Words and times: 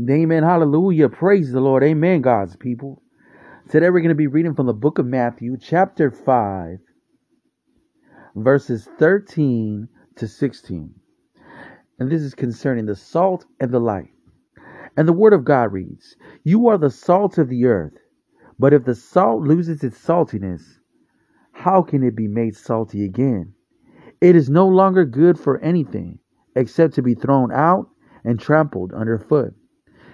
Amen. 0.00 0.42
Hallelujah. 0.42 1.08
Praise 1.08 1.52
the 1.52 1.60
Lord. 1.60 1.84
Amen, 1.84 2.20
God's 2.20 2.56
people. 2.56 3.00
Today 3.68 3.90
we're 3.90 4.00
going 4.00 4.08
to 4.08 4.16
be 4.16 4.26
reading 4.26 4.54
from 4.54 4.66
the 4.66 4.74
book 4.74 4.98
of 4.98 5.06
Matthew, 5.06 5.56
chapter 5.56 6.10
5, 6.10 6.78
verses 8.34 8.88
13 8.98 9.88
to 10.16 10.26
16. 10.26 10.94
And 12.00 12.10
this 12.10 12.22
is 12.22 12.34
concerning 12.34 12.86
the 12.86 12.96
salt 12.96 13.46
and 13.60 13.70
the 13.70 13.78
light. 13.78 14.10
And 14.96 15.06
the 15.06 15.12
word 15.12 15.32
of 15.32 15.44
God 15.44 15.72
reads 15.72 16.16
You 16.42 16.66
are 16.66 16.78
the 16.78 16.90
salt 16.90 17.38
of 17.38 17.48
the 17.48 17.64
earth, 17.66 17.96
but 18.58 18.72
if 18.72 18.84
the 18.84 18.96
salt 18.96 19.42
loses 19.42 19.84
its 19.84 19.96
saltiness, 19.96 20.80
how 21.52 21.82
can 21.82 22.02
it 22.02 22.16
be 22.16 22.26
made 22.26 22.56
salty 22.56 23.04
again? 23.04 23.54
It 24.20 24.34
is 24.34 24.50
no 24.50 24.66
longer 24.66 25.04
good 25.04 25.38
for 25.38 25.60
anything 25.60 26.18
except 26.56 26.94
to 26.94 27.02
be 27.02 27.14
thrown 27.14 27.52
out 27.52 27.88
and 28.24 28.40
trampled 28.40 28.92
underfoot. 28.92 29.54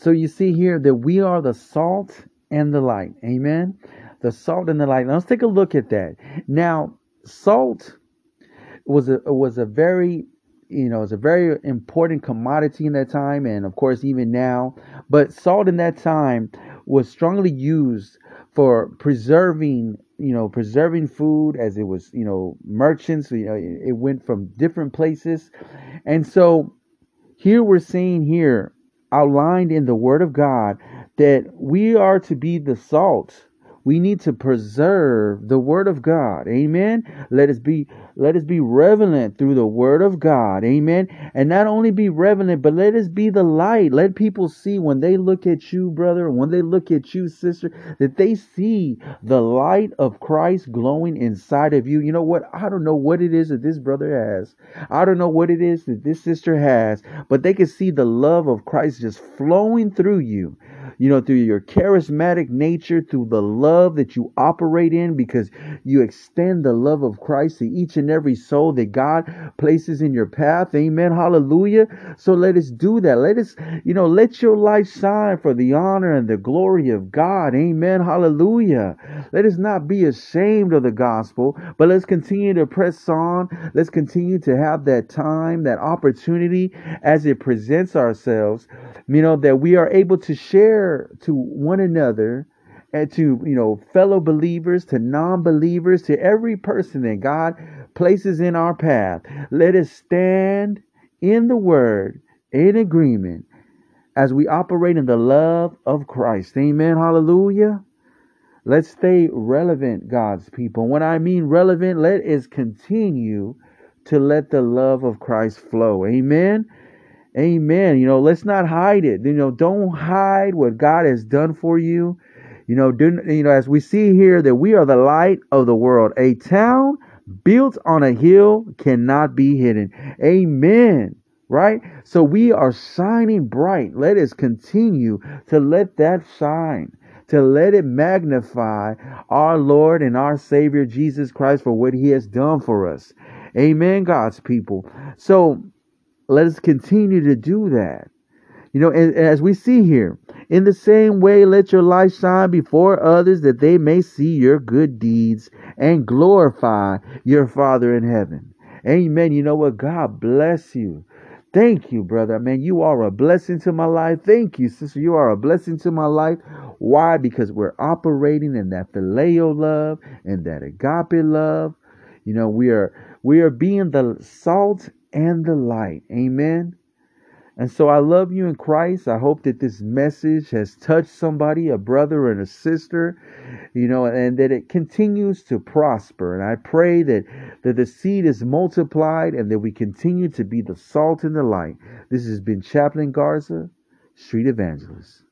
So 0.00 0.12
you 0.12 0.28
see 0.28 0.52
here 0.52 0.78
that 0.78 0.94
we 0.94 1.20
are 1.20 1.42
the 1.42 1.54
salt 1.54 2.24
and 2.52 2.72
the 2.72 2.80
light. 2.80 3.14
Amen. 3.24 3.76
The 4.22 4.30
salt 4.30 4.68
and 4.68 4.80
the 4.80 4.86
light. 4.86 5.06
Now 5.06 5.14
let's 5.14 5.26
take 5.26 5.42
a 5.42 5.46
look 5.48 5.74
at 5.74 5.90
that. 5.90 6.14
Now, 6.46 6.94
salt 7.24 7.96
was 8.86 9.08
a 9.08 9.20
was 9.26 9.58
a 9.58 9.66
very 9.66 10.26
you 10.68 10.88
know, 10.88 11.02
it's 11.02 11.12
a 11.12 11.16
very 11.16 11.58
important 11.64 12.22
commodity 12.22 12.86
in 12.86 12.92
that 12.92 13.10
time, 13.10 13.44
and 13.44 13.66
of 13.66 13.74
course, 13.74 14.04
even 14.04 14.30
now. 14.30 14.76
But 15.10 15.32
salt 15.32 15.66
in 15.66 15.78
that 15.78 15.96
time 15.96 16.52
was 16.86 17.08
strongly 17.08 17.50
used 17.50 18.18
for 18.52 18.90
preserving, 18.98 19.96
you 20.18 20.32
know, 20.32 20.48
preserving 20.48 21.08
food 21.08 21.56
as 21.56 21.76
it 21.76 21.84
was, 21.84 22.10
you 22.12 22.24
know, 22.24 22.56
merchants. 22.64 23.32
You 23.32 23.46
know, 23.46 23.54
it 23.56 23.96
went 23.96 24.24
from 24.24 24.52
different 24.56 24.92
places, 24.92 25.50
and 26.06 26.24
so 26.24 26.72
here 27.36 27.64
we're 27.64 27.80
seeing 27.80 28.24
here 28.24 28.74
outlined 29.12 29.72
in 29.72 29.86
the 29.86 29.94
Word 29.96 30.22
of 30.22 30.32
God 30.32 30.78
that 31.16 31.46
we 31.54 31.96
are 31.96 32.20
to 32.20 32.36
be 32.36 32.58
the 32.58 32.76
salt. 32.76 33.47
We 33.88 34.00
need 34.00 34.20
to 34.20 34.34
preserve 34.34 35.48
the 35.48 35.58
word 35.58 35.88
of 35.88 36.02
God. 36.02 36.46
Amen. 36.46 37.04
Let 37.30 37.48
us 37.48 37.58
be 37.58 37.86
let 38.16 38.36
us 38.36 38.44
be 38.44 38.60
relevant 38.60 39.38
through 39.38 39.54
the 39.54 39.66
word 39.66 40.02
of 40.02 40.20
God. 40.20 40.62
Amen. 40.62 41.08
And 41.32 41.48
not 41.48 41.66
only 41.66 41.90
be 41.90 42.10
relevant, 42.10 42.60
but 42.60 42.74
let 42.74 42.94
us 42.94 43.08
be 43.08 43.30
the 43.30 43.44
light. 43.44 43.94
Let 43.94 44.14
people 44.14 44.50
see 44.50 44.78
when 44.78 45.00
they 45.00 45.16
look 45.16 45.46
at 45.46 45.72
you, 45.72 45.90
brother, 45.90 46.30
when 46.30 46.50
they 46.50 46.60
look 46.60 46.90
at 46.90 47.14
you, 47.14 47.28
sister, 47.28 47.70
that 47.98 48.18
they 48.18 48.34
see 48.34 48.98
the 49.22 49.40
light 49.40 49.92
of 49.98 50.20
Christ 50.20 50.70
glowing 50.70 51.16
inside 51.16 51.72
of 51.72 51.86
you. 51.86 52.00
You 52.00 52.12
know 52.12 52.22
what? 52.22 52.42
I 52.52 52.68
don't 52.68 52.84
know 52.84 52.96
what 52.96 53.22
it 53.22 53.32
is 53.32 53.48
that 53.48 53.62
this 53.62 53.78
brother 53.78 54.36
has. 54.36 54.54
I 54.90 55.06
don't 55.06 55.16
know 55.16 55.30
what 55.30 55.48
it 55.48 55.62
is 55.62 55.84
that 55.84 56.04
this 56.04 56.22
sister 56.22 56.58
has, 56.58 57.02
but 57.30 57.42
they 57.42 57.54
can 57.54 57.66
see 57.66 57.90
the 57.90 58.04
love 58.04 58.48
of 58.48 58.66
Christ 58.66 59.00
just 59.00 59.18
flowing 59.18 59.90
through 59.90 60.18
you 60.18 60.58
you 60.98 61.08
know, 61.08 61.20
through 61.20 61.36
your 61.36 61.60
charismatic 61.60 62.50
nature, 62.50 63.00
through 63.00 63.26
the 63.30 63.40
love 63.42 63.96
that 63.96 64.16
you 64.16 64.32
operate 64.36 64.92
in, 64.92 65.16
because 65.16 65.50
you 65.84 66.02
extend 66.02 66.64
the 66.64 66.72
love 66.72 67.02
of 67.02 67.20
Christ 67.20 67.58
to 67.58 67.64
each 67.64 67.96
and 67.96 68.10
every 68.10 68.34
soul 68.34 68.72
that 68.74 68.92
God 68.92 69.24
places 69.58 70.02
in 70.02 70.12
your 70.12 70.26
path. 70.26 70.74
Amen. 70.74 71.12
Hallelujah. 71.12 71.86
So 72.18 72.34
let 72.34 72.56
us 72.56 72.70
do 72.70 73.00
that. 73.00 73.18
Let 73.18 73.38
us, 73.38 73.54
you 73.84 73.94
know, 73.94 74.06
let 74.06 74.42
your 74.42 74.56
life 74.56 74.90
shine 74.90 75.38
for 75.38 75.54
the 75.54 75.72
honor 75.74 76.14
and 76.14 76.28
the 76.28 76.36
glory 76.36 76.90
of 76.90 77.10
God. 77.10 77.54
Amen. 77.54 78.00
Hallelujah. 78.00 78.96
Let 79.32 79.44
us 79.44 79.56
not 79.56 79.86
be 79.86 80.04
ashamed 80.04 80.72
of 80.72 80.82
the 80.82 80.90
gospel, 80.90 81.56
but 81.76 81.88
let's 81.88 82.04
continue 82.04 82.54
to 82.54 82.66
press 82.66 83.08
on. 83.08 83.48
Let's 83.74 83.90
continue 83.90 84.38
to 84.40 84.56
have 84.56 84.84
that 84.86 85.08
time, 85.08 85.62
that 85.62 85.78
opportunity 85.78 86.72
as 87.02 87.24
it 87.26 87.38
presents 87.40 87.94
ourselves, 87.94 88.66
you 89.06 89.22
know, 89.22 89.36
that 89.36 89.60
we 89.60 89.76
are 89.76 89.90
able 89.90 90.18
to 90.18 90.34
share 90.34 90.87
to 91.20 91.34
one 91.34 91.80
another 91.80 92.46
and 92.92 93.12
to 93.12 93.40
you 93.44 93.54
know 93.54 93.80
fellow 93.92 94.20
believers 94.20 94.84
to 94.84 94.98
non-believers 94.98 96.02
to 96.02 96.18
every 96.20 96.56
person 96.56 97.02
that 97.02 97.20
god 97.20 97.54
places 97.94 98.40
in 98.40 98.56
our 98.56 98.74
path 98.74 99.22
let 99.50 99.74
us 99.74 99.90
stand 99.90 100.80
in 101.20 101.48
the 101.48 101.56
word 101.56 102.20
in 102.52 102.76
agreement 102.76 103.44
as 104.16 104.32
we 104.32 104.48
operate 104.48 104.96
in 104.96 105.06
the 105.06 105.16
love 105.16 105.76
of 105.86 106.06
christ. 106.08 106.56
Amen. 106.56 106.96
Hallelujah. 106.96 107.82
Let's 108.64 108.88
stay 108.88 109.28
relevant 109.32 110.08
god's 110.08 110.48
people. 110.50 110.88
When 110.88 111.02
i 111.02 111.18
mean 111.18 111.44
relevant 111.44 112.00
let 112.00 112.22
us 112.24 112.46
continue 112.46 113.54
to 114.06 114.18
let 114.18 114.50
the 114.50 114.62
love 114.62 115.04
of 115.04 115.20
christ 115.20 115.60
flow. 115.60 116.06
Amen 116.06 116.66
Amen. 117.36 117.98
You 117.98 118.06
know, 118.06 118.20
let's 118.20 118.44
not 118.44 118.68
hide 118.68 119.04
it. 119.04 119.20
You 119.24 119.32
know, 119.32 119.50
don't 119.50 119.90
hide 119.90 120.54
what 120.54 120.78
God 120.78 121.06
has 121.06 121.24
done 121.24 121.54
for 121.54 121.78
you. 121.78 122.18
You 122.66 122.76
know, 122.76 122.92
do, 122.92 123.20
you 123.26 123.42
know, 123.42 123.50
as 123.50 123.68
we 123.68 123.80
see 123.80 124.14
here 124.14 124.42
that 124.42 124.56
we 124.56 124.74
are 124.74 124.84
the 124.84 124.96
light 124.96 125.38
of 125.52 125.66
the 125.66 125.74
world. 125.74 126.12
A 126.16 126.34
town 126.34 126.98
built 127.44 127.78
on 127.84 128.02
a 128.02 128.12
hill 128.12 128.66
cannot 128.78 129.34
be 129.34 129.56
hidden. 129.56 129.92
Amen. 130.22 131.14
Right? 131.48 131.80
So 132.04 132.22
we 132.22 132.52
are 132.52 132.72
shining 132.72 133.46
bright. 133.46 133.96
Let 133.96 134.18
us 134.18 134.32
continue 134.32 135.18
to 135.46 135.60
let 135.60 135.96
that 135.96 136.22
shine 136.38 136.92
to 137.28 137.42
let 137.42 137.74
it 137.74 137.84
magnify 137.84 138.94
our 139.28 139.58
Lord 139.58 140.02
and 140.02 140.16
our 140.16 140.36
Savior 140.36 140.84
Jesus 140.86 141.30
Christ 141.30 141.62
for 141.62 141.72
what 141.72 141.94
He 141.94 142.08
has 142.08 142.26
done 142.26 142.60
for 142.60 142.88
us. 142.90 143.12
Amen, 143.56 144.04
God's 144.04 144.40
people. 144.40 144.90
So 145.16 145.62
let 146.28 146.46
us 146.46 146.60
continue 146.60 147.22
to 147.22 147.34
do 147.34 147.70
that. 147.70 148.10
You 148.72 148.80
know, 148.80 148.90
and, 148.90 149.14
as 149.14 149.40
we 149.40 149.54
see 149.54 149.82
here, 149.82 150.18
in 150.50 150.64
the 150.64 150.74
same 150.74 151.20
way, 151.20 151.44
let 151.46 151.72
your 151.72 151.82
light 151.82 152.12
shine 152.12 152.50
before 152.50 153.02
others 153.02 153.40
that 153.40 153.60
they 153.60 153.78
may 153.78 154.02
see 154.02 154.34
your 154.34 154.58
good 154.58 154.98
deeds 154.98 155.50
and 155.78 156.06
glorify 156.06 156.98
your 157.24 157.46
Father 157.46 157.96
in 157.96 158.08
heaven. 158.08 158.54
Amen. 158.86 159.32
You 159.32 159.42
know 159.42 159.56
what? 159.56 159.78
God 159.78 160.20
bless 160.20 160.74
you. 160.74 161.04
Thank 161.54 161.90
you, 161.90 162.04
brother. 162.04 162.38
Man, 162.38 162.60
you 162.60 162.82
are 162.82 163.02
a 163.02 163.10
blessing 163.10 163.58
to 163.60 163.72
my 163.72 163.86
life. 163.86 164.18
Thank 164.24 164.58
you, 164.58 164.68
sister. 164.68 165.00
You 165.00 165.14
are 165.14 165.30
a 165.30 165.36
blessing 165.36 165.78
to 165.78 165.90
my 165.90 166.04
life. 166.04 166.38
Why? 166.78 167.16
Because 167.16 167.50
we're 167.50 167.74
operating 167.78 168.54
in 168.54 168.68
that 168.70 168.92
phileo 168.92 169.56
love 169.56 169.98
and 170.24 170.44
that 170.44 170.62
agape 170.62 171.24
love. 171.24 171.74
You 172.24 172.34
know, 172.34 172.50
we 172.50 172.68
are 172.68 172.92
we 173.22 173.40
are 173.40 173.50
being 173.50 173.90
the 173.90 174.18
salt 174.20 174.90
and 175.12 175.44
the 175.44 175.54
light. 175.54 176.02
Amen. 176.12 176.76
And 177.58 177.68
so 177.68 177.88
I 177.88 177.98
love 177.98 178.30
you 178.30 178.46
in 178.46 178.54
Christ. 178.54 179.08
I 179.08 179.18
hope 179.18 179.42
that 179.42 179.58
this 179.58 179.80
message 179.80 180.50
has 180.50 180.76
touched 180.76 181.10
somebody, 181.10 181.68
a 181.68 181.76
brother 181.76 182.30
and 182.30 182.40
a 182.40 182.46
sister, 182.46 183.20
you 183.74 183.88
know, 183.88 184.04
and 184.04 184.38
that 184.38 184.52
it 184.52 184.68
continues 184.68 185.42
to 185.44 185.58
prosper. 185.58 186.38
And 186.38 186.44
I 186.44 186.54
pray 186.54 187.02
that, 187.02 187.24
that 187.64 187.74
the 187.74 187.84
seed 187.84 188.26
is 188.26 188.44
multiplied 188.44 189.34
and 189.34 189.50
that 189.50 189.58
we 189.58 189.72
continue 189.72 190.28
to 190.28 190.44
be 190.44 190.62
the 190.62 190.76
salt 190.76 191.24
and 191.24 191.34
the 191.34 191.42
light. 191.42 191.76
This 192.10 192.26
has 192.26 192.38
been 192.38 192.62
Chaplain 192.62 193.10
Garza, 193.10 193.68
Street 194.14 194.46
Evangelist. 194.46 195.24